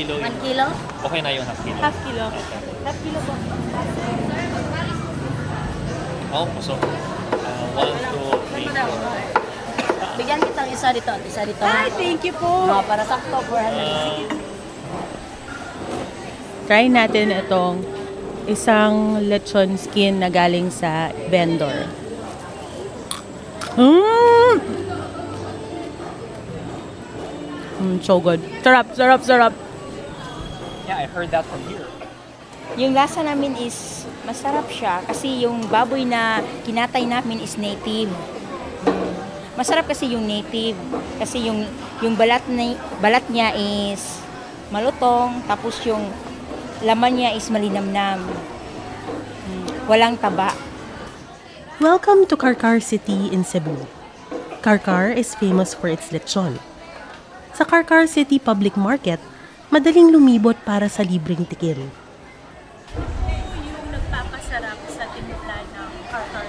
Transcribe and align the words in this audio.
Kilo. 0.00 0.16
1 0.16 0.32
kilo? 0.40 0.64
Okay 1.04 1.20
na 1.20 1.28
yung 1.28 1.44
half 1.44 1.60
kilo. 1.60 1.76
Half 1.76 1.92
kilo. 2.08 2.32
Half 2.88 2.96
kilo 3.04 3.20
po. 3.20 3.36
Oh, 6.32 6.48
puso. 6.56 6.72
Uh, 6.72 6.80
one, 7.76 7.92
two, 8.08 8.32
three, 8.48 8.72
four. 8.72 9.20
Bigyan 10.16 10.40
kitang 10.40 10.72
isa 10.72 10.88
dito 10.96 11.12
at 11.12 11.20
isa 11.20 11.44
dito. 11.44 11.60
Ay, 11.60 11.92
thank 12.00 12.24
you 12.24 12.32
po. 12.32 12.64
Mga 12.64 12.84
para 12.88 13.04
sakto, 13.04 13.44
400. 13.44 14.32
Try 16.64 16.88
natin 16.88 17.36
itong 17.36 17.84
isang 18.48 19.20
lechon 19.28 19.76
skin 19.76 20.24
na 20.24 20.32
galing 20.32 20.72
sa 20.72 21.12
vendor. 21.28 21.92
Mmm! 23.76 24.56
Mm, 27.84 28.00
so 28.00 28.16
good. 28.16 28.40
Sarap, 28.64 28.96
sarap, 28.96 29.20
sarap. 29.28 29.52
Heard 31.10 31.34
that 31.34 31.42
from 31.42 31.58
here. 31.66 31.86
Yung 32.78 32.94
lasa 32.94 33.26
namin 33.26 33.58
is 33.58 34.06
masarap 34.22 34.70
siya 34.70 35.02
kasi 35.02 35.42
yung 35.42 35.66
baboy 35.66 36.06
na 36.06 36.38
kinatay 36.62 37.02
namin 37.02 37.42
is 37.42 37.58
native. 37.58 38.06
Masarap 39.58 39.90
kasi 39.90 40.14
yung 40.14 40.22
native 40.22 40.78
kasi 41.18 41.50
yung 41.50 41.66
yung 41.98 42.14
balat 42.14 42.46
ni 42.46 42.78
balat 43.02 43.26
niya 43.26 43.50
is 43.58 44.22
malutong 44.70 45.42
tapos 45.50 45.82
yung 45.82 46.06
laman 46.86 47.18
niya 47.18 47.34
is 47.34 47.50
malinamnam. 47.50 48.22
Walang 49.90 50.14
taba. 50.14 50.54
Welcome 51.82 52.30
to 52.30 52.38
Karkar 52.38 52.78
City 52.78 53.34
in 53.34 53.42
Cebu. 53.42 53.90
Karkar 54.62 55.10
is 55.10 55.34
famous 55.34 55.74
for 55.74 55.90
its 55.90 56.14
lechon. 56.14 56.62
Sa 57.50 57.66
Karkar 57.66 58.06
City 58.06 58.38
Public 58.38 58.78
Market, 58.78 59.18
madaling 59.70 60.10
lumibot 60.10 60.58
para 60.66 60.90
sa 60.90 61.06
libreng 61.06 61.46
tikim. 61.46 61.78
yung 61.78 61.86
nagpapasarap 63.94 64.78
sa 64.90 65.06
timpla 65.14 65.56
ng 65.62 65.92
tartar. 66.10 66.46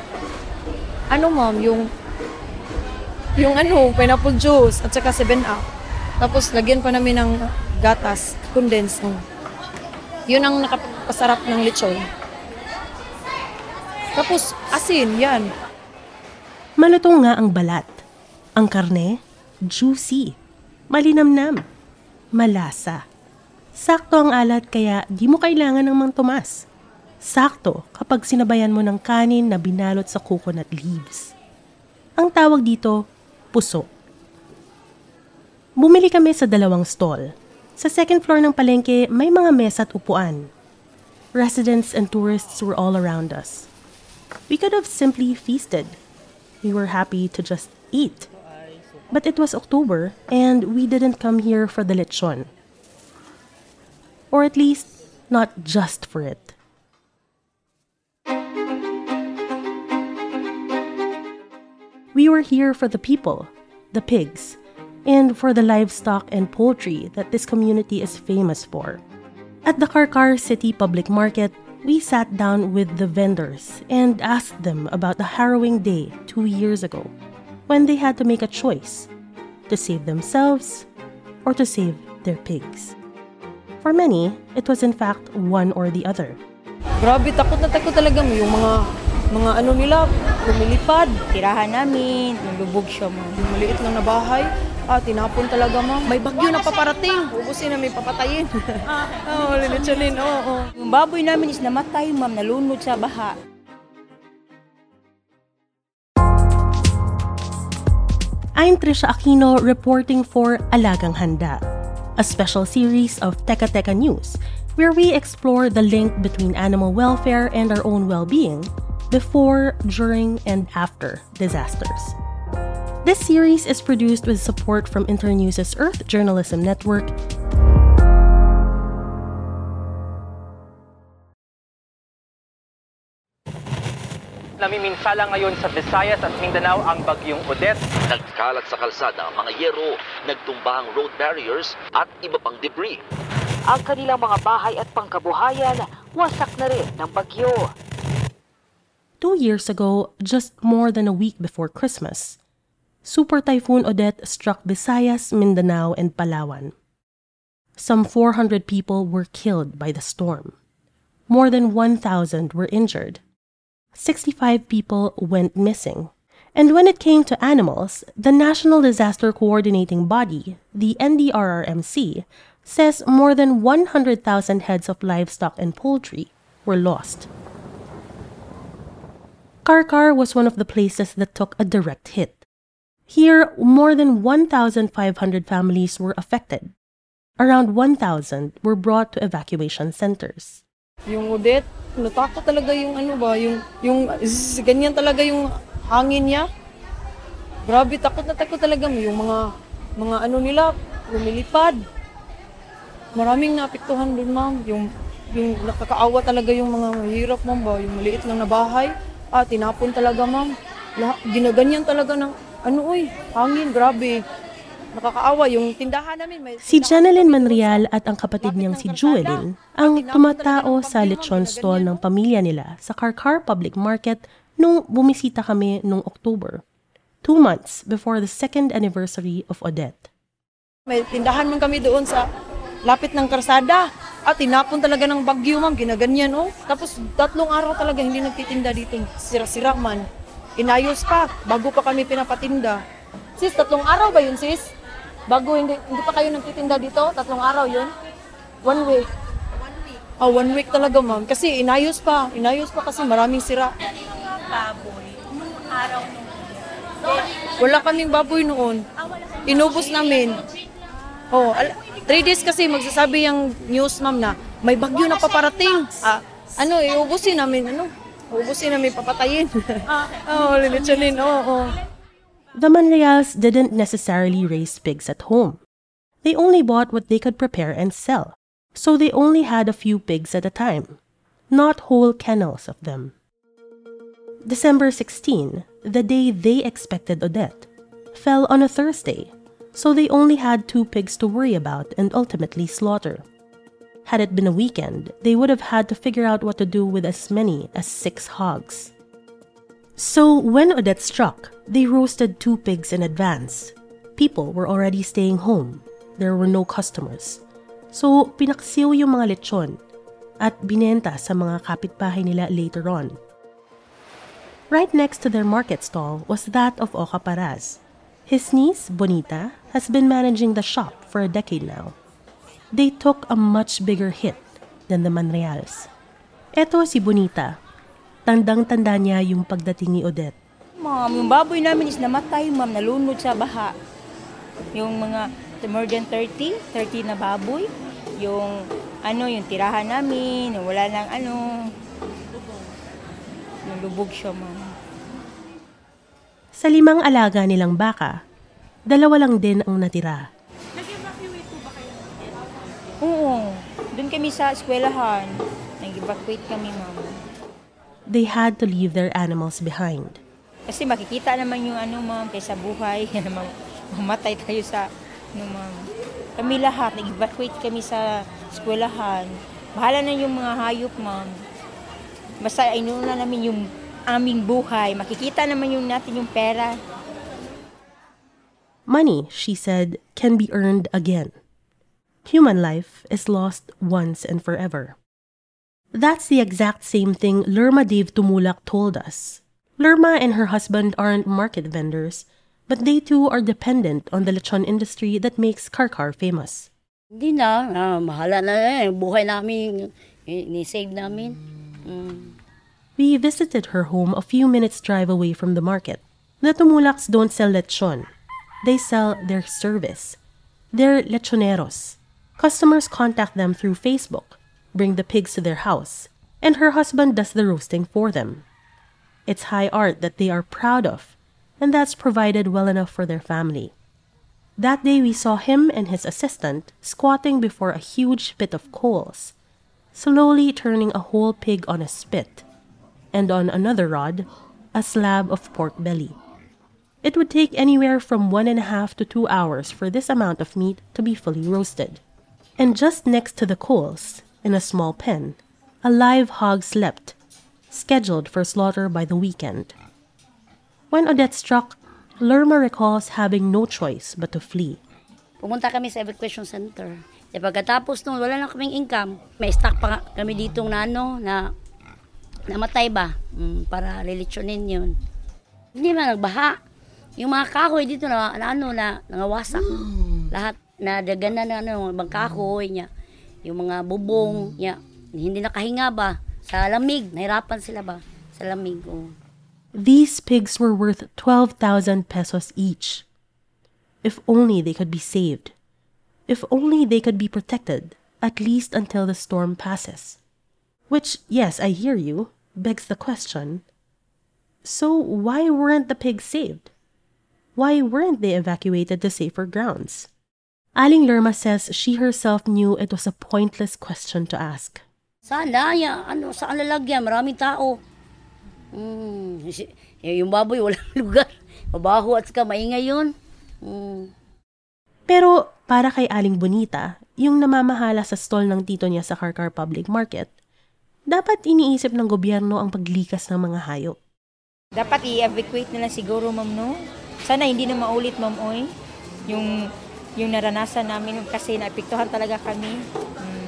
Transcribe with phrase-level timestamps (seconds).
[1.13, 1.85] ano ma'am, yung
[3.37, 5.61] yung ano, pineapple juice at saka 7-up.
[6.17, 7.31] Tapos lagyan pa namin ng
[7.79, 9.05] gatas, condensed.
[9.05, 9.15] Oh.
[10.25, 11.95] Yun ang nakapasarap ng lechon.
[14.17, 15.47] Tapos asin, yan.
[16.75, 17.87] Malutong nga ang balat.
[18.57, 19.23] Ang karne,
[19.63, 20.35] juicy.
[20.91, 21.63] Malinamnam.
[22.35, 23.10] Malasa.
[23.81, 26.69] Sakto ang alat kaya di mo kailangan ng mang tumas.
[27.17, 31.33] Sakto kapag sinabayan mo ng kanin na binalot sa coconut leaves.
[32.13, 33.09] Ang tawag dito,
[33.49, 33.89] puso.
[35.73, 37.33] Bumili kami sa dalawang stall.
[37.73, 40.53] Sa second floor ng palengke, may mga mesa at upuan.
[41.33, 43.65] Residents and tourists were all around us.
[44.45, 45.89] We could have simply feasted.
[46.61, 48.29] We were happy to just eat.
[49.09, 52.45] But it was October, and we didn't come here for the lechon.
[54.31, 54.87] Or at least,
[55.29, 56.53] not just for it.
[62.13, 63.47] We were here for the people,
[63.93, 64.57] the pigs,
[65.05, 68.99] and for the livestock and poultry that this community is famous for.
[69.63, 71.51] At the Carcar City Public Market,
[71.85, 76.83] we sat down with the vendors and asked them about the harrowing day two years
[76.83, 77.09] ago
[77.67, 79.07] when they had to make a choice
[79.69, 80.85] to save themselves
[81.45, 82.95] or to save their pigs.
[83.81, 86.37] For many, it was in fact one or the other.
[87.01, 88.71] Grabe, takot na takot talaga mo yung mga
[89.31, 89.97] mga ano nila,
[90.45, 91.09] lumilipad.
[91.33, 93.17] Tirahan namin, nalubog siya mo.
[93.17, 94.45] Yung maliit lang na bahay,
[94.85, 96.05] ah, tinapon talaga ma'am.
[96.05, 97.31] May bagyo na paparating.
[97.33, 98.45] Ubusin na may papatayin.
[99.33, 100.37] Oo, oh, lilitsunin, oo.
[100.45, 103.33] Oh, Yung baboy namin is namatay, ma'am, nalunod sa baha.
[108.53, 111.57] I'm Trisha Aquino reporting for Alagang Handa,
[112.21, 114.37] a special series of Teka Teka News
[114.77, 118.61] where we explore the link between animal welfare and our own well-being
[119.09, 122.13] before, during, and after disasters.
[123.09, 127.09] This series is produced with support from Internews' Earth Journalism Network
[134.61, 137.81] Namiminsala ngayon sa Visayas at Mindanao ang bagyong Odette.
[138.13, 139.97] Nagkalat sa kalsada ang mga yero,
[140.29, 143.01] nagtumba ang road barriers at iba pang debris.
[143.65, 145.81] Ang kanilang mga bahay at pangkabuhayan,
[146.13, 147.49] wasak na rin ng bagyo.
[149.17, 152.37] Two years ago, just more than a week before Christmas,
[153.01, 156.77] Super Typhoon Odette struck Visayas, Mindanao, and Palawan.
[157.73, 160.53] Some 400 people were killed by the storm.
[161.25, 163.25] More than 1,000 were injured.
[163.93, 166.09] 65 people went missing.
[166.53, 172.25] And when it came to animals, the National Disaster Coordinating Body, the NDRRMC,
[172.63, 176.27] says more than 100,000 heads of livestock and poultry
[176.65, 177.27] were lost.
[179.63, 182.45] Carcar was one of the places that took a direct hit.
[183.05, 186.71] Here, more than 1,500 families were affected.
[187.39, 190.63] Around 1,000 were brought to evacuation centers.
[191.09, 191.65] Yung Odette,
[191.97, 195.49] natakot talaga yung ano ba, yung, yung zzz, ganyan talaga yung
[195.89, 196.43] hangin niya.
[197.65, 199.37] Grabe, takot na takot talaga mo yung mga,
[199.97, 200.63] mga ano nila,
[201.09, 201.75] lumilipad.
[203.17, 204.55] Maraming naapektuhan doon, ma'am.
[204.67, 204.85] Yung
[205.31, 207.79] Yung nakakaawa talaga yung mga mahirap, ma'am ba?
[207.79, 208.91] Yung maliit lang na bahay.
[209.31, 210.51] Ah, tinapon talaga, ma'am.
[210.99, 212.35] Lahat, ginaganyan talaga ng,
[212.67, 214.27] ano uy, hangin, grabe.
[214.91, 216.39] Nakakaawa yung tindahan namin.
[216.43, 221.87] May Si Janelyn Manrial at ang kapatid niyang si Jewelyn ang tumatao sa lechon stall
[221.87, 224.27] ng pamilya nila sa Karkar Public Market
[224.59, 226.67] nung bumisita kami nung October,
[227.23, 230.11] two months before the second anniversary of Odette.
[230.83, 232.27] May tindahan man kami doon sa
[232.83, 233.93] lapit ng karsada.
[234.21, 235.73] At tinapon talaga ng bagyo, ma'am.
[235.73, 236.53] Ginaganyan, oh.
[236.69, 239.01] Tapos tatlong araw talaga hindi nagtitinda dito.
[239.17, 240.05] Sira-sira man.
[240.61, 241.25] Inayos pa.
[241.49, 242.85] Bago pa kami pinapatinda.
[243.41, 244.69] Sis, tatlong araw ba yun, sis?
[245.29, 247.13] Bago hindi, hindi pa kayo nagtitinda dito?
[247.13, 247.87] Tatlong araw yun?
[248.65, 249.07] One week.
[249.61, 249.99] One week.
[250.17, 251.25] Oh, one week talaga, ma'am.
[251.25, 252.29] Kasi inayos pa.
[252.33, 253.73] Inayos pa kasi maraming sira.
[254.49, 255.05] Baboy.
[255.37, 256.21] Nung araw nung
[257.61, 258.85] Wala kaming baboy noon.
[259.45, 260.37] Inubos namin.
[261.33, 261.73] Oh, al-
[262.05, 264.31] three days kasi magsasabi yung news, ma'am, na
[264.61, 265.85] may bagyo na paparating.
[266.05, 266.21] Ah,
[266.61, 267.89] ano, iubusin namin, ano?
[268.31, 269.47] Ubusin namin, papatayin.
[270.29, 271.25] oh, lilitsunin, oo.
[271.25, 271.90] Oh, oh.
[272.53, 275.59] The Manrials didn't necessarily raise pigs at home.
[276.23, 278.33] They only bought what they could prepare and sell,
[278.73, 280.99] so they only had a few pigs at a time,
[281.49, 283.13] not whole kennels of them.
[284.45, 287.67] December 16, the day they expected Odette,
[288.15, 289.31] fell on a Thursday,
[289.71, 293.23] so they only had two pigs to worry about and ultimately slaughter.
[294.05, 296.85] Had it been a weekend, they would have had to figure out what to do
[296.85, 298.91] with as many as six hogs.
[300.01, 303.71] So when Odette struck, they roasted two pigs in advance.
[304.17, 305.85] People were already staying home.
[306.17, 307.37] There were no customers.
[307.93, 309.77] So pinaksiw yung mga lechon
[310.41, 313.13] at binenta sa mga kapitbahay nila later on.
[314.73, 317.77] Right next to their market stall was that of Oka Paraz.
[318.25, 321.93] His niece, Bonita, has been managing the shop for a decade now.
[322.73, 324.41] They took a much bigger hit
[324.89, 325.85] than the Manreals.
[326.57, 327.61] Eto si Bonita.
[328.21, 330.37] Tandang-tanda niya yung pagdating ni Odette.
[330.77, 333.73] Ma'am, yung baboy namin is namatay, ma'am, nalunod sa baha.
[334.77, 335.33] Yung mga
[335.65, 337.65] more than 30, 30 na baboy.
[338.21, 338.65] Yung
[339.01, 341.33] ano, yung tirahan namin, wala nang ano.
[343.65, 344.69] Nalubog siya, ma'am.
[346.53, 348.21] Sa limang alaga nilang baka,
[348.85, 350.29] dalawa lang din ang natira.
[353.01, 353.49] Oo.
[353.97, 355.25] Doon kami sa eskwelahan.
[355.81, 357.10] Nag-evacuate kami, ma'am.
[358.11, 360.19] They had to leave their animals behind.
[360.67, 363.07] Kasi makikita naman yung ano, ma'am, kaysa buhay.
[363.23, 363.47] naman,
[363.95, 364.91] mamatay tayo sa,
[365.31, 365.73] ano, ma'am.
[366.35, 369.31] Kami lahat, nag-evacuate kami sa eskwelahan.
[369.71, 371.27] Bahala na yung mga hayop, ma'am.
[372.43, 373.59] Basta inuna namin yung
[374.03, 374.91] aming buhay.
[374.91, 376.75] Makikita naman yung natin yung pera.
[378.83, 381.31] Money, she said, can be earned again.
[382.27, 384.99] Human life is lost once and forever.
[385.91, 389.41] That's the exact same thing Lerma Dave Tumulak told us.
[389.77, 392.25] Lerma and her husband aren't market vendors,
[392.67, 396.69] but they too are dependent on the lechon industry that makes Carcar famous.
[397.11, 398.87] Hindi na, ah, mahala na eh.
[398.87, 399.91] Buhay namin,
[400.27, 401.35] eh, ni-save namin.
[401.83, 402.39] Mm.
[402.95, 405.99] We visited her home a few minutes drive away from the market.
[406.39, 408.07] The Tumulaks don't sell lechon.
[408.63, 410.15] They sell their service.
[410.71, 411.97] They're lechoneros.
[412.37, 414.39] Customers contact them through Facebook,
[414.73, 416.07] bring the pigs to their house,
[416.41, 418.43] and her husband does the roasting for them.
[419.27, 421.15] It's high art that they are proud of,
[421.59, 423.73] and that's provided well enough for their family.
[424.57, 429.33] That day we saw him and his assistant squatting before a huge pit of coals,
[429.93, 432.43] slowly turning a whole pig on a spit,
[433.13, 434.25] and on another rod,
[434.73, 436.15] a slab of pork belly.
[437.03, 440.39] It would take anywhere from one and a half to two hours for this amount
[440.39, 441.99] of meat to be fully roasted.
[442.57, 445.35] And just next to the coals, in a small pen,
[445.83, 447.13] a live hog slept,
[447.69, 449.73] scheduled for slaughter by the weekend.
[450.89, 451.77] When Odette struck,
[452.19, 454.77] Lerma recalls having no choice but to flee.
[455.41, 457.01] Pumunta kami sa evacuation center.
[457.31, 461.49] E pagkatapos nung wala na kaming income, may stock pa kami dito na ano, na
[462.45, 463.17] namatay ba?
[463.33, 464.89] Mm, para lilitsunin yun.
[465.73, 466.61] Hindi man nagbaha.
[467.17, 469.63] Yung mga kahoy dito na, na ano na nangawasak.
[470.29, 472.91] Lahat na dagana na ano, mga kahoy niya.
[473.43, 474.57] Yung mga bubong hmm.
[474.57, 474.75] niya.
[475.11, 476.21] Hindi nakahinga ba?
[476.45, 477.11] Sa lamig.
[477.11, 477.97] Nahirapan sila ba?
[478.37, 478.81] Sa lamig.
[478.87, 479.11] Oh.
[479.73, 483.03] These pigs were worth 12,000 pesos each.
[484.03, 485.51] If only they could be saved.
[486.27, 490.17] If only they could be protected, at least until the storm passes.
[490.87, 493.63] Which, yes, I hear you, begs the question
[494.63, 496.69] so why weren't the pigs saved?
[497.55, 500.07] Why weren't they evacuated to safer grounds?
[500.71, 504.79] Aling Lerma says she herself knew it was a pointless question to ask.
[505.19, 507.03] Sana, ya, ano, saan lalagyan?
[507.03, 507.75] Maraming tao.
[508.71, 509.43] Mm,
[509.99, 511.27] yung baboy, walang lugar.
[511.75, 513.11] Mabaho at saka maingay yun.
[513.59, 514.15] Mm.
[515.03, 519.91] Pero para kay Aling Bonita, yung namamahala sa stall ng tito niya sa Karkar Public
[519.91, 520.31] Market,
[521.03, 523.99] dapat iniisip ng gobyerno ang paglikas ng mga hayop.
[524.71, 526.79] Dapat i-evacuate na lang siguro, ma'am, no?
[527.27, 528.71] Sana hindi na maulit, ma'am, oy.
[529.27, 529.67] Yung,
[530.19, 532.83] yung naranasan namin kasi naapektuhan talaga kami.
[533.15, 533.47] Hmm.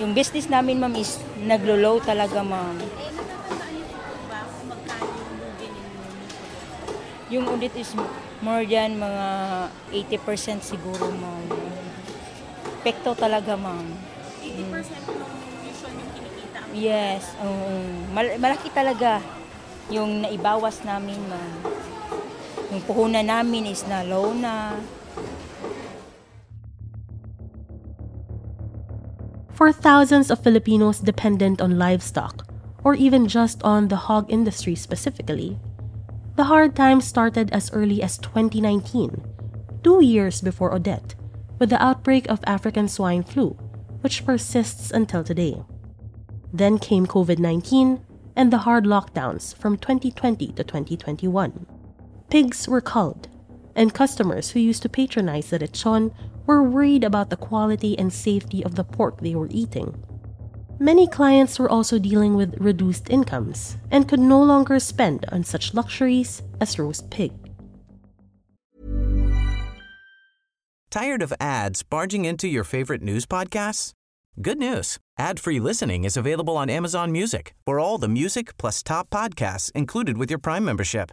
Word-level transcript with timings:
Yung 0.00 0.12
business 0.16 0.48
namin, 0.48 0.80
ma'am, 0.80 0.96
is 0.96 1.20
naglo-low 1.44 2.00
talaga, 2.00 2.40
ma'am. 2.40 2.80
Yung 7.32 7.48
audit 7.48 7.72
is 7.80 7.96
more 8.44 8.64
than 8.68 9.00
mga 9.00 9.26
80% 10.20 10.64
siguro, 10.64 11.08
ma'am. 11.12 11.44
Pekto 12.84 13.12
talaga, 13.12 13.56
ma'am. 13.56 13.88
80% 14.40 15.04
ng 15.08 15.32
usual 15.68 15.92
yung 15.96 16.10
kinikita 16.16 16.58
Yes, 16.76 17.22
um, 17.40 18.12
mal- 18.12 18.36
malaki 18.40 18.68
talaga 18.72 19.20
yung 19.92 20.24
naibawas 20.24 20.80
namin, 20.84 21.20
ma'am. 21.28 21.52
Yung 22.72 22.82
puhunan 22.88 23.24
namin 23.24 23.68
is 23.68 23.84
na 23.84 24.00
low 24.00 24.32
na. 24.32 24.80
For 29.62 29.70
thousands 29.70 30.28
of 30.28 30.42
Filipinos 30.42 30.98
dependent 30.98 31.60
on 31.60 31.78
livestock, 31.78 32.48
or 32.82 32.96
even 32.96 33.28
just 33.28 33.62
on 33.62 33.86
the 33.86 34.10
hog 34.10 34.26
industry 34.28 34.74
specifically, 34.74 35.56
the 36.34 36.50
hard 36.50 36.74
times 36.74 37.06
started 37.06 37.48
as 37.52 37.72
early 37.72 38.02
as 38.02 38.18
2019, 38.18 39.22
two 39.84 40.02
years 40.02 40.40
before 40.40 40.74
Odette, 40.74 41.14
with 41.60 41.70
the 41.70 41.80
outbreak 41.80 42.28
of 42.28 42.40
African 42.42 42.88
swine 42.88 43.22
flu, 43.22 43.50
which 44.00 44.26
persists 44.26 44.90
until 44.90 45.22
today. 45.22 45.62
Then 46.52 46.80
came 46.80 47.06
COVID 47.06 47.38
19 47.38 48.04
and 48.34 48.52
the 48.52 48.66
hard 48.66 48.82
lockdowns 48.82 49.54
from 49.54 49.78
2020 49.78 50.48
to 50.58 50.64
2021. 50.64 51.66
Pigs 52.30 52.66
were 52.66 52.80
culled, 52.80 53.28
and 53.74 53.94
customers 53.94 54.50
who 54.50 54.60
used 54.60 54.82
to 54.82 54.88
patronize 54.88 55.50
the 55.50 55.58
lechon 55.58 56.14
were 56.46 56.62
worried 56.62 57.04
about 57.04 57.30
the 57.30 57.36
quality 57.36 57.98
and 57.98 58.12
safety 58.12 58.64
of 58.64 58.74
the 58.74 58.84
pork 58.84 59.20
they 59.20 59.34
were 59.34 59.48
eating. 59.50 60.02
Many 60.78 61.06
clients 61.06 61.58
were 61.58 61.70
also 61.70 61.98
dealing 61.98 62.34
with 62.34 62.56
reduced 62.58 63.08
incomes 63.08 63.76
and 63.90 64.08
could 64.08 64.18
no 64.20 64.42
longer 64.42 64.80
spend 64.80 65.24
on 65.30 65.44
such 65.44 65.74
luxuries 65.74 66.42
as 66.60 66.78
roast 66.78 67.10
pig. 67.10 67.32
Tired 70.90 71.22
of 71.22 71.32
ads 71.40 71.82
barging 71.82 72.24
into 72.24 72.48
your 72.48 72.64
favorite 72.64 73.00
news 73.00 73.24
podcasts? 73.24 73.92
Good 74.40 74.58
news. 74.58 74.98
Ad-free 75.18 75.60
listening 75.60 76.04
is 76.04 76.16
available 76.16 76.56
on 76.56 76.68
Amazon 76.68 77.12
Music 77.12 77.54
for 77.64 77.78
all 77.78 77.96
the 77.96 78.08
music 78.08 78.56
plus 78.56 78.82
top 78.82 79.08
podcasts 79.08 79.70
included 79.72 80.18
with 80.18 80.30
your 80.30 80.38
Prime 80.38 80.64
membership. 80.64 81.12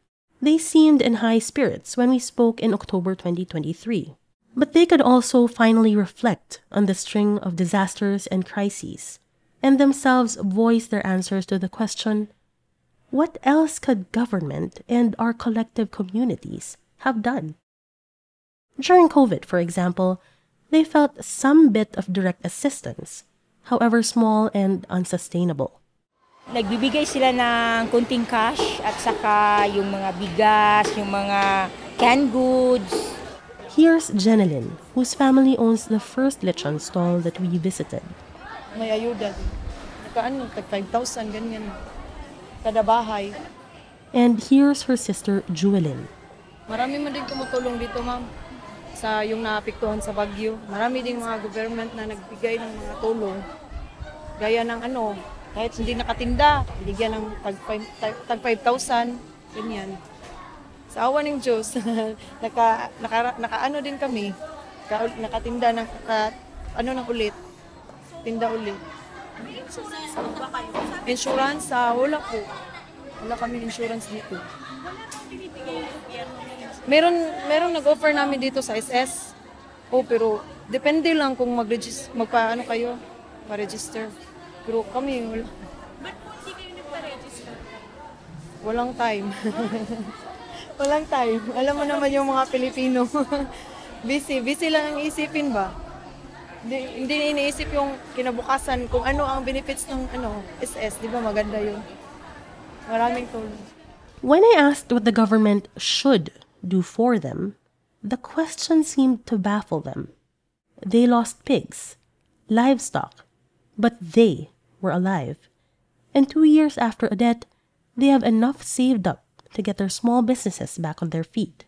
They 0.41 0.57
seemed 0.57 1.01
in 1.01 1.15
high 1.15 1.39
spirits 1.39 1.95
when 1.95 2.09
we 2.09 2.19
spoke 2.19 2.59
in 2.59 2.73
October 2.73 3.13
2023. 3.15 4.15
But 4.55 4.73
they 4.73 4.85
could 4.85 5.01
also 5.01 5.47
finally 5.47 5.95
reflect 5.95 6.61
on 6.71 6.85
the 6.85 6.95
string 6.95 7.37
of 7.39 7.55
disasters 7.55 8.27
and 8.27 8.45
crises, 8.45 9.19
and 9.61 9.79
themselves 9.79 10.35
voice 10.35 10.87
their 10.87 11.05
answers 11.05 11.45
to 11.45 11.59
the 11.59 11.69
question 11.69 12.29
what 13.11 13.37
else 13.43 13.77
could 13.77 14.09
government 14.13 14.79
and 14.87 15.17
our 15.19 15.33
collective 15.33 15.91
communities 15.91 16.77
have 16.99 17.21
done? 17.21 17.55
During 18.79 19.09
COVID, 19.09 19.43
for 19.43 19.59
example, 19.59 20.21
they 20.69 20.85
felt 20.85 21.23
some 21.23 21.73
bit 21.73 21.93
of 21.97 22.13
direct 22.13 22.45
assistance, 22.45 23.25
however 23.63 24.01
small 24.01 24.49
and 24.53 24.87
unsustainable. 24.89 25.80
Nagbibigay 26.51 27.07
sila 27.07 27.31
ng 27.31 27.87
kunting 27.95 28.27
cash 28.27 28.83
at 28.83 28.91
saka 28.99 29.63
yung 29.71 29.87
mga 29.87 30.09
bigas, 30.19 30.87
yung 30.99 31.07
mga 31.07 31.71
canned 31.95 32.27
goods. 32.27 33.15
Here's 33.71 34.11
Jenilyn, 34.11 34.75
whose 34.91 35.15
family 35.15 35.55
owns 35.55 35.87
the 35.87 36.03
first 36.03 36.43
lechon 36.43 36.75
stall 36.83 37.23
that 37.23 37.39
we 37.39 37.55
visited. 37.55 38.03
May 38.75 38.91
ayuda. 38.91 39.31
Nakaano, 40.11 40.51
tag 40.51 40.67
5,000, 40.67 41.31
ganyan. 41.31 41.71
Kada 42.67 42.83
bahay. 42.83 43.31
And 44.11 44.43
here's 44.43 44.91
her 44.91 44.99
sister, 44.99 45.47
Jewelyn. 45.47 46.11
Marami 46.67 46.99
man 46.99 47.15
din 47.15 47.23
tumutulong 47.31 47.79
dito, 47.79 48.03
ma'am. 48.03 48.27
Sa 48.91 49.23
yung 49.23 49.39
naapektuhan 49.39 50.03
sa 50.03 50.11
Bagyo. 50.11 50.59
Marami 50.67 50.99
ding 50.99 51.23
mga 51.23 51.47
government 51.47 51.95
na 51.95 52.11
nagbigay 52.11 52.59
ng 52.59 52.71
mga 52.75 52.93
tulong. 52.99 53.39
Gaya 54.35 54.67
ng 54.67 54.83
ano, 54.83 55.15
kahit 55.51 55.71
hindi 55.75 55.93
nakatinda, 55.99 56.63
binigyan 56.79 57.19
ng 57.19 57.25
tag, 57.43 58.15
tag 58.27 58.39
5,000, 58.39 59.19
ganyan. 59.55 59.99
Sa 60.91 61.11
awa 61.11 61.23
ng 61.23 61.43
Diyos, 61.43 61.75
naka, 62.43 62.91
naka, 63.03 63.35
nakaano 63.35 63.77
din 63.83 63.99
kami, 63.99 64.31
naka, 64.87 65.11
nakatinda 65.19 65.75
ng, 65.75 65.87
naka, 65.87 66.31
ano 66.75 66.89
ng 66.95 67.07
ulit, 67.11 67.35
tinda 68.23 68.47
ulit. 68.47 68.79
Insurance, 71.07 71.67
uh, 71.71 71.91
wala 71.95 72.19
po. 72.23 72.39
Wala 73.21 73.35
kami 73.35 73.59
insurance 73.63 74.07
dito. 74.07 74.39
Meron, 76.87 77.15
meron 77.45 77.71
nag-offer 77.75 78.15
namin 78.15 78.39
dito 78.39 78.63
sa 78.63 78.75
SS. 78.75 79.35
Oh, 79.91 80.01
pero 80.07 80.39
depende 80.71 81.11
lang 81.11 81.35
kung 81.35 81.51
mag-register, 81.51 82.07
magpa-ano 82.15 82.63
kayo, 82.63 82.95
pa-register. 83.51 84.07
Pero 84.65 84.85
kami, 84.93 85.25
wala. 85.25 85.45
Ba't 86.01 86.15
po 86.21 86.29
hindi 86.37 86.51
kayo 86.53 86.71
nagpa-register? 86.77 87.55
Walang 88.61 88.91
time. 88.93 89.27
Walang 90.81 91.05
time. 91.09 91.41
Alam 91.57 91.73
mo 91.81 91.83
naman 91.85 92.09
yung 92.13 92.29
mga 92.29 92.43
Pilipino. 92.49 93.05
busy. 94.07 94.41
Busy 94.41 94.69
lang 94.69 94.93
ang 94.93 94.99
isipin 95.01 95.53
ba? 95.53 95.73
Hindi, 96.61 97.05
hindi 97.05 97.15
iniisip 97.33 97.73
yung 97.73 97.97
kinabukasan 98.13 98.85
kung 98.89 99.01
ano 99.01 99.25
ang 99.25 99.41
benefits 99.41 99.89
ng 99.89 100.13
ano, 100.13 100.45
SS. 100.61 101.01
Di 101.01 101.09
ba 101.09 101.17
maganda 101.17 101.57
yun? 101.57 101.81
Maraming 102.85 103.25
tulong. 103.33 103.57
When 104.21 104.45
I 104.45 104.61
asked 104.61 104.93
what 104.93 105.05
the 105.05 105.11
government 105.13 105.67
should 105.77 106.29
do 106.61 106.85
for 106.85 107.17
them, 107.17 107.57
the 108.05 108.17
question 108.17 108.85
seemed 108.85 109.25
to 109.25 109.41
baffle 109.41 109.81
them. 109.81 110.13
They 110.85 111.09
lost 111.09 111.45
pigs, 111.45 111.97
livestock, 112.49 113.20
but 113.81 113.97
they 113.99 114.51
were 114.79 114.91
alive. 114.91 115.49
And 116.13 116.29
two 116.29 116.43
years 116.43 116.77
after 116.77 117.11
Odette, 117.11 117.45
they 117.97 118.07
have 118.07 118.23
enough 118.23 118.63
saved 118.63 119.07
up 119.07 119.25
to 119.53 119.61
get 119.61 119.77
their 119.77 119.89
small 119.89 120.21
businesses 120.21 120.77
back 120.77 121.01
on 121.01 121.09
their 121.09 121.23
feet. 121.23 121.65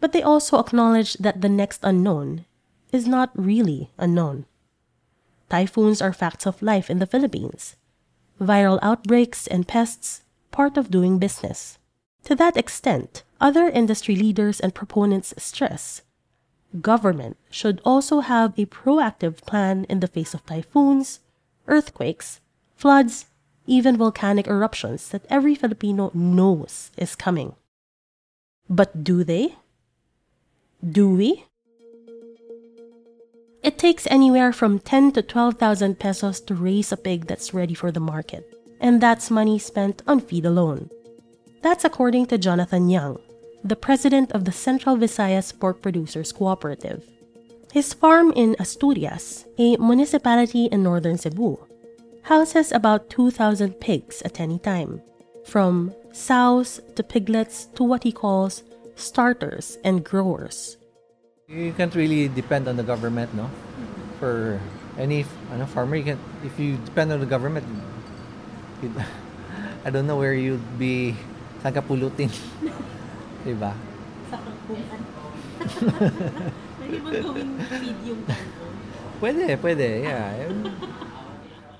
But 0.00 0.12
they 0.12 0.22
also 0.22 0.58
acknowledge 0.58 1.14
that 1.14 1.40
the 1.40 1.48
next 1.48 1.80
unknown 1.82 2.44
is 2.92 3.06
not 3.06 3.30
really 3.34 3.90
unknown. 3.96 4.44
Typhoons 5.48 6.02
are 6.02 6.12
facts 6.12 6.46
of 6.46 6.60
life 6.60 6.90
in 6.90 6.98
the 6.98 7.06
Philippines. 7.06 7.76
Viral 8.40 8.78
outbreaks 8.82 9.46
and 9.46 9.66
pests, 9.66 10.22
part 10.50 10.76
of 10.76 10.90
doing 10.90 11.18
business. 11.18 11.78
To 12.24 12.34
that 12.34 12.56
extent, 12.56 13.22
Other 13.40 13.68
industry 13.68 14.16
leaders 14.16 14.60
and 14.60 14.74
proponents 14.74 15.34
stress 15.36 16.02
government 16.80 17.36
should 17.48 17.80
also 17.84 18.20
have 18.20 18.52
a 18.58 18.66
proactive 18.66 19.40
plan 19.46 19.86
in 19.88 20.00
the 20.00 20.06
face 20.06 20.34
of 20.34 20.44
typhoons, 20.44 21.20
earthquakes, 21.66 22.40
floods, 22.74 23.26
even 23.66 23.96
volcanic 23.96 24.46
eruptions 24.46 25.08
that 25.08 25.26
every 25.28 25.54
Filipino 25.54 26.10
knows 26.14 26.90
is 26.96 27.14
coming. 27.14 27.54
But 28.68 29.04
do 29.04 29.24
they? 29.24 29.56
Do 30.82 31.10
we? 31.10 31.44
It 33.62 33.78
takes 33.78 34.06
anywhere 34.06 34.52
from 34.52 34.78
10 34.78 35.12
to 35.12 35.22
12,000 35.22 35.98
pesos 35.98 36.40
to 36.42 36.54
raise 36.54 36.92
a 36.92 36.96
pig 36.96 37.26
that's 37.26 37.52
ready 37.52 37.74
for 37.74 37.90
the 37.90 37.98
market, 37.98 38.54
and 38.80 39.00
that's 39.00 39.30
money 39.30 39.58
spent 39.58 40.02
on 40.06 40.20
feed 40.20 40.44
alone. 40.46 40.90
That's 41.62 41.84
according 41.84 42.26
to 42.26 42.38
Jonathan 42.38 42.88
Young, 42.88 43.18
the 43.64 43.74
president 43.74 44.30
of 44.30 44.44
the 44.44 44.52
Central 44.52 44.96
Visayas 44.96 45.52
Pork 45.58 45.82
Producers 45.82 46.30
Cooperative. 46.30 47.02
His 47.72 47.92
farm 47.92 48.32
in 48.36 48.56
Asturias, 48.58 49.44
a 49.58 49.76
municipality 49.76 50.66
in 50.66 50.82
northern 50.82 51.18
Cebu, 51.18 51.58
houses 52.22 52.72
about 52.72 53.10
2,000 53.10 53.80
pigs 53.80 54.22
at 54.22 54.40
any 54.40 54.58
time, 54.58 55.02
from 55.44 55.92
sows 56.12 56.80
to 56.94 57.02
piglets 57.02 57.66
to 57.74 57.84
what 57.84 58.04
he 58.04 58.12
calls 58.12 58.62
starters 58.94 59.78
and 59.84 60.04
growers. 60.04 60.78
You 61.48 61.72
can't 61.76 61.94
really 61.94 62.28
depend 62.28 62.66
on 62.66 62.76
the 62.76 62.82
government, 62.82 63.34
no? 63.34 63.50
For 64.18 64.58
any 64.98 65.26
ano, 65.52 65.66
farmer, 65.66 65.96
you 65.96 66.04
can, 66.04 66.18
if 66.44 66.58
you 66.58 66.78
depend 66.78 67.12
on 67.12 67.20
the 67.20 67.26
government, 67.26 67.66
I 69.84 69.90
don't 69.90 70.06
know 70.06 70.16
where 70.16 70.34
you'd 70.34 70.78
be, 70.78 71.14
saan 71.62 71.74
ka 71.74 71.82
diba? 73.46 73.74
Pwede, 79.16 79.56
pwede, 79.56 80.04
yeah. 80.04 80.44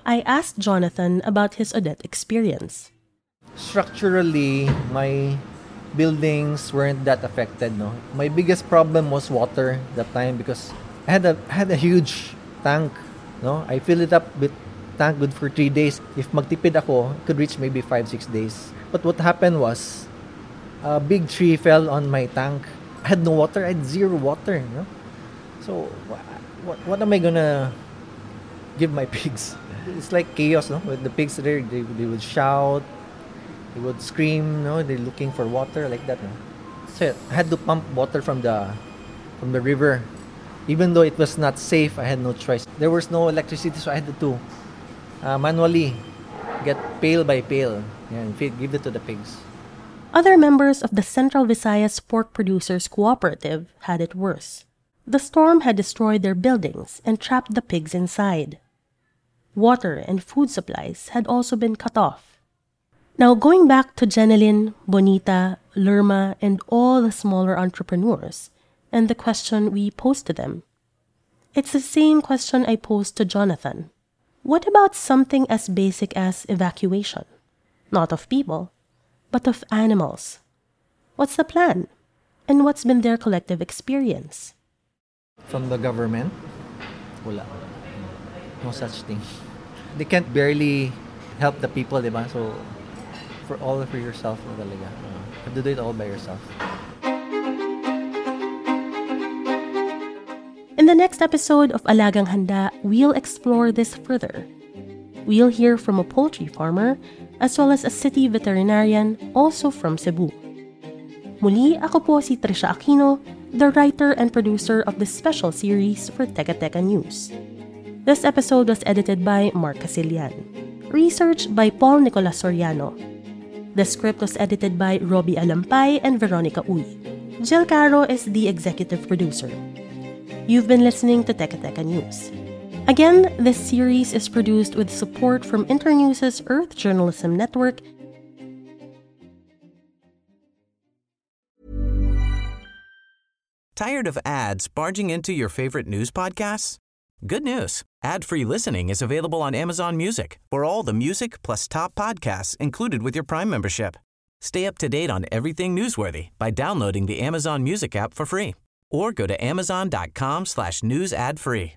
I 0.05 0.25
asked 0.25 0.57
Jonathan 0.57 1.21
about 1.23 1.61
his 1.61 1.69
Odette 1.69 2.01
experience. 2.03 2.89
Structurally, 3.53 4.65
my 4.89 5.37
buildings 5.95 6.73
weren't 6.73 7.05
that 7.05 7.23
affected, 7.23 7.77
no. 7.77 7.93
My 8.17 8.27
biggest 8.27 8.67
problem 8.69 9.11
was 9.11 9.29
water 9.29 9.79
that 9.95 10.09
time 10.13 10.37
because 10.37 10.73
I 11.05 11.11
had 11.11 11.25
a 11.25 11.37
I 11.49 11.53
had 11.53 11.69
a 11.69 11.77
huge 11.77 12.33
tank, 12.63 12.89
no. 13.45 13.65
I 13.69 13.77
filled 13.77 14.01
it 14.01 14.13
up 14.13 14.25
with 14.41 14.51
tank 14.97 15.21
good 15.21 15.33
for 15.33 15.49
three 15.49 15.69
days. 15.69 16.01
If 16.17 16.33
magtipid 16.33 16.73
ako, 16.73 17.13
it 17.13 17.21
could 17.29 17.37
reach 17.37 17.61
maybe 17.61 17.85
five 17.85 18.09
six 18.09 18.25
days. 18.25 18.73
But 18.89 19.05
what 19.05 19.21
happened 19.21 19.61
was, 19.61 20.06
a 20.83 20.99
big 20.99 21.29
tree 21.29 21.55
fell 21.55 21.89
on 21.89 22.09
my 22.09 22.25
tank. 22.27 22.63
I 23.03 23.09
had 23.09 23.23
no 23.23 23.31
water. 23.31 23.65
I 23.65 23.73
had 23.73 23.85
zero 23.85 24.15
water, 24.15 24.57
you 24.57 24.69
know? 24.75 24.85
So, 25.61 25.83
what, 26.63 26.77
what 26.85 27.01
am 27.01 27.13
I 27.13 27.19
gonna 27.19 27.73
give 28.77 28.91
my 28.91 29.05
pigs? 29.11 29.55
It's 29.87 30.11
like 30.11 30.35
chaos, 30.35 30.69
no? 30.69 30.79
With 30.79 31.03
the 31.03 31.09
pigs 31.09 31.37
there, 31.37 31.61
they, 31.61 31.81
they 31.81 32.05
would 32.05 32.21
shout, 32.21 32.83
they 33.73 33.79
would 33.79 34.01
scream, 34.01 34.63
no? 34.63 34.83
They're 34.83 34.97
looking 34.97 35.31
for 35.31 35.47
water 35.47 35.87
like 35.87 36.05
that, 36.07 36.21
no? 36.21 36.29
So 36.95 37.15
I 37.29 37.33
had 37.33 37.49
to 37.49 37.57
pump 37.57 37.85
water 37.93 38.21
from 38.21 38.41
the 38.41 38.73
from 39.39 39.51
the 39.51 39.61
river. 39.61 40.01
Even 40.67 40.93
though 40.93 41.03
it 41.03 41.17
was 41.17 41.37
not 41.37 41.57
safe, 41.57 41.97
I 41.97 42.03
had 42.03 42.19
no 42.19 42.33
choice. 42.33 42.65
There 42.77 42.91
was 42.91 43.09
no 43.09 43.29
electricity, 43.29 43.77
so 43.79 43.91
I 43.91 44.01
had 44.03 44.19
to 44.19 44.39
uh, 45.23 45.37
manually 45.37 45.95
get 46.65 46.75
pail 46.99 47.23
by 47.23 47.39
pail 47.41 47.83
and 48.11 48.35
feed, 48.35 48.59
give 48.59 48.73
it 48.73 48.83
to 48.83 48.91
the 48.91 48.99
pigs. 48.99 49.37
Other 50.13 50.37
members 50.37 50.81
of 50.81 50.91
the 50.91 51.03
Central 51.03 51.45
Visayas 51.45 51.99
Pork 51.99 52.33
Producers 52.33 52.87
Cooperative 52.87 53.67
had 53.81 54.01
it 54.01 54.15
worse. 54.15 54.65
The 55.05 55.19
storm 55.19 55.61
had 55.61 55.75
destroyed 55.75 56.21
their 56.21 56.35
buildings 56.35 57.01
and 57.05 57.19
trapped 57.19 57.53
the 57.53 57.61
pigs 57.61 57.93
inside. 57.93 58.59
Water 59.55 59.95
and 59.95 60.23
food 60.23 60.49
supplies 60.49 61.09
had 61.09 61.27
also 61.27 61.55
been 61.55 61.75
cut 61.75 61.97
off. 61.97 62.39
Now, 63.17 63.33
going 63.33 63.67
back 63.67 63.95
to 63.95 64.05
Jenilyn, 64.05 64.73
Bonita, 64.87 65.57
Lerma, 65.75 66.35
and 66.41 66.61
all 66.67 67.01
the 67.01 67.11
smaller 67.11 67.57
entrepreneurs, 67.57 68.51
and 68.91 69.07
the 69.07 69.15
question 69.15 69.71
we 69.71 69.91
posed 69.91 70.27
to 70.27 70.33
them. 70.33 70.63
It's 71.55 71.71
the 71.71 71.79
same 71.79 72.21
question 72.21 72.65
I 72.65 72.75
posed 72.75 73.17
to 73.17 73.25
Jonathan. 73.25 73.89
What 74.43 74.67
about 74.67 74.95
something 74.95 75.47
as 75.49 75.67
basic 75.67 76.15
as 76.15 76.45
evacuation? 76.47 77.25
Not 77.91 78.13
of 78.13 78.29
people, 78.29 78.71
but 79.31 79.47
of 79.47 79.63
animals. 79.71 80.39
What's 81.15 81.35
the 81.35 81.43
plan? 81.43 81.87
And 82.47 82.63
what's 82.63 82.83
been 82.83 83.01
their 83.01 83.17
collective 83.17 83.61
experience? 83.61 84.53
From 85.47 85.69
the 85.69 85.77
government, 85.77 86.31
wala. 87.25 87.45
No 88.63 88.71
such 88.71 89.03
thing. 89.03 89.21
They 89.97 90.05
can't 90.05 90.31
barely 90.33 90.91
help 91.39 91.59
the 91.59 91.67
people, 91.67 92.01
di 92.01 92.09
ba? 92.09 92.27
So, 92.29 92.55
for 93.47 93.57
all 93.63 93.83
for 93.85 93.97
yourself 93.97 94.39
talaga. 94.59 94.87
You 94.87 95.43
have 95.45 95.55
to 95.55 95.61
do 95.61 95.69
it 95.71 95.79
all 95.79 95.93
by 95.93 96.05
yourself. 96.05 96.39
In 100.77 100.85
the 100.85 100.95
next 100.95 101.21
episode 101.21 101.71
of 101.71 101.83
Alagang 101.83 102.27
Handa, 102.27 102.71
we'll 102.83 103.11
explore 103.11 103.71
this 103.71 103.95
further. 103.95 104.45
We'll 105.25 105.49
hear 105.51 105.77
from 105.77 105.99
a 105.99 106.03
poultry 106.03 106.47
farmer 106.47 106.97
as 107.39 107.57
well 107.57 107.71
as 107.71 107.83
a 107.83 107.89
city 107.89 108.27
veterinarian 108.27 109.17
also 109.35 109.69
from 109.69 109.97
Cebu. 109.97 110.29
Muli, 111.41 111.77
ako 111.77 111.99
po 112.01 112.13
si 112.17 112.37
Trisha 112.37 112.73
Aquino, 112.73 113.21
the 113.53 113.69
writer 113.77 114.11
and 114.17 114.33
producer 114.33 114.81
of 114.89 114.97
this 114.97 115.13
special 115.13 115.53
series 115.53 116.09
for 116.09 116.25
Teka 116.25 116.57
Teka 116.57 116.81
News. 116.81 117.29
This 118.07 118.23
episode 118.23 118.69
was 118.69 118.81
edited 118.87 119.21
by 119.23 119.51
Mark 119.53 119.77
Casilian. 119.83 120.33
Research 120.89 121.51
by 121.53 121.69
Paul 121.69 122.07
Nicolas 122.07 122.41
Soriano. 122.41 122.95
The 123.75 123.85
script 123.85 124.23
was 124.23 124.39
edited 124.39 124.79
by 124.79 124.97
Roby 125.03 125.35
Alampay 125.35 125.99
and 126.01 126.17
Veronica 126.17 126.63
Uy. 126.65 126.87
Jill 127.43 127.67
Caro 127.67 128.07
is 128.07 128.25
the 128.25 128.47
executive 128.47 129.05
producer. 129.05 129.51
You've 130.47 130.65
been 130.65 130.81
listening 130.81 131.27
to 131.27 131.35
Teka 131.35 131.61
Teka 131.61 131.83
News. 131.85 132.31
Again, 132.87 133.35
this 133.37 133.57
series 133.57 134.13
is 134.13 134.29
produced 134.29 134.75
with 134.75 134.89
support 134.89 135.45
from 135.45 135.65
Internews' 135.67 136.41
Earth 136.47 136.73
Journalism 136.73 137.35
Network. 137.35 137.81
Tired 143.75 144.07
of 144.07 144.17
ads 144.25 144.69
barging 144.69 145.09
into 145.09 145.33
your 145.33 145.49
favorite 145.49 145.85
news 145.85 146.11
podcasts? 146.11 146.77
Good 147.25 147.43
news. 147.43 147.83
Ad-free 148.03 148.45
listening 148.45 148.89
is 148.89 149.01
available 149.01 149.41
on 149.41 149.53
Amazon 149.53 149.97
Music 149.97 150.39
for 150.49 150.63
all 150.63 150.81
the 150.81 150.93
music 150.93 151.41
plus 151.43 151.67
top 151.67 151.93
podcasts 151.93 152.55
included 152.57 153.03
with 153.03 153.15
your 153.15 153.25
Prime 153.25 153.49
membership. 153.49 153.97
Stay 154.39 154.65
up 154.65 154.77
to 154.77 154.87
date 154.87 155.09
on 155.11 155.25
everything 155.31 155.75
newsworthy 155.75 156.29
by 156.39 156.51
downloading 156.51 157.05
the 157.05 157.19
Amazon 157.19 157.63
Music 157.63 157.95
app 157.95 158.13
for 158.13 158.25
free 158.25 158.55
or 158.89 159.11
go 159.11 159.27
to 159.27 159.43
amazon.com 159.43 160.45
slash 160.45 160.81
news 160.83 161.11
ad 161.11 161.39
free. 161.39 161.76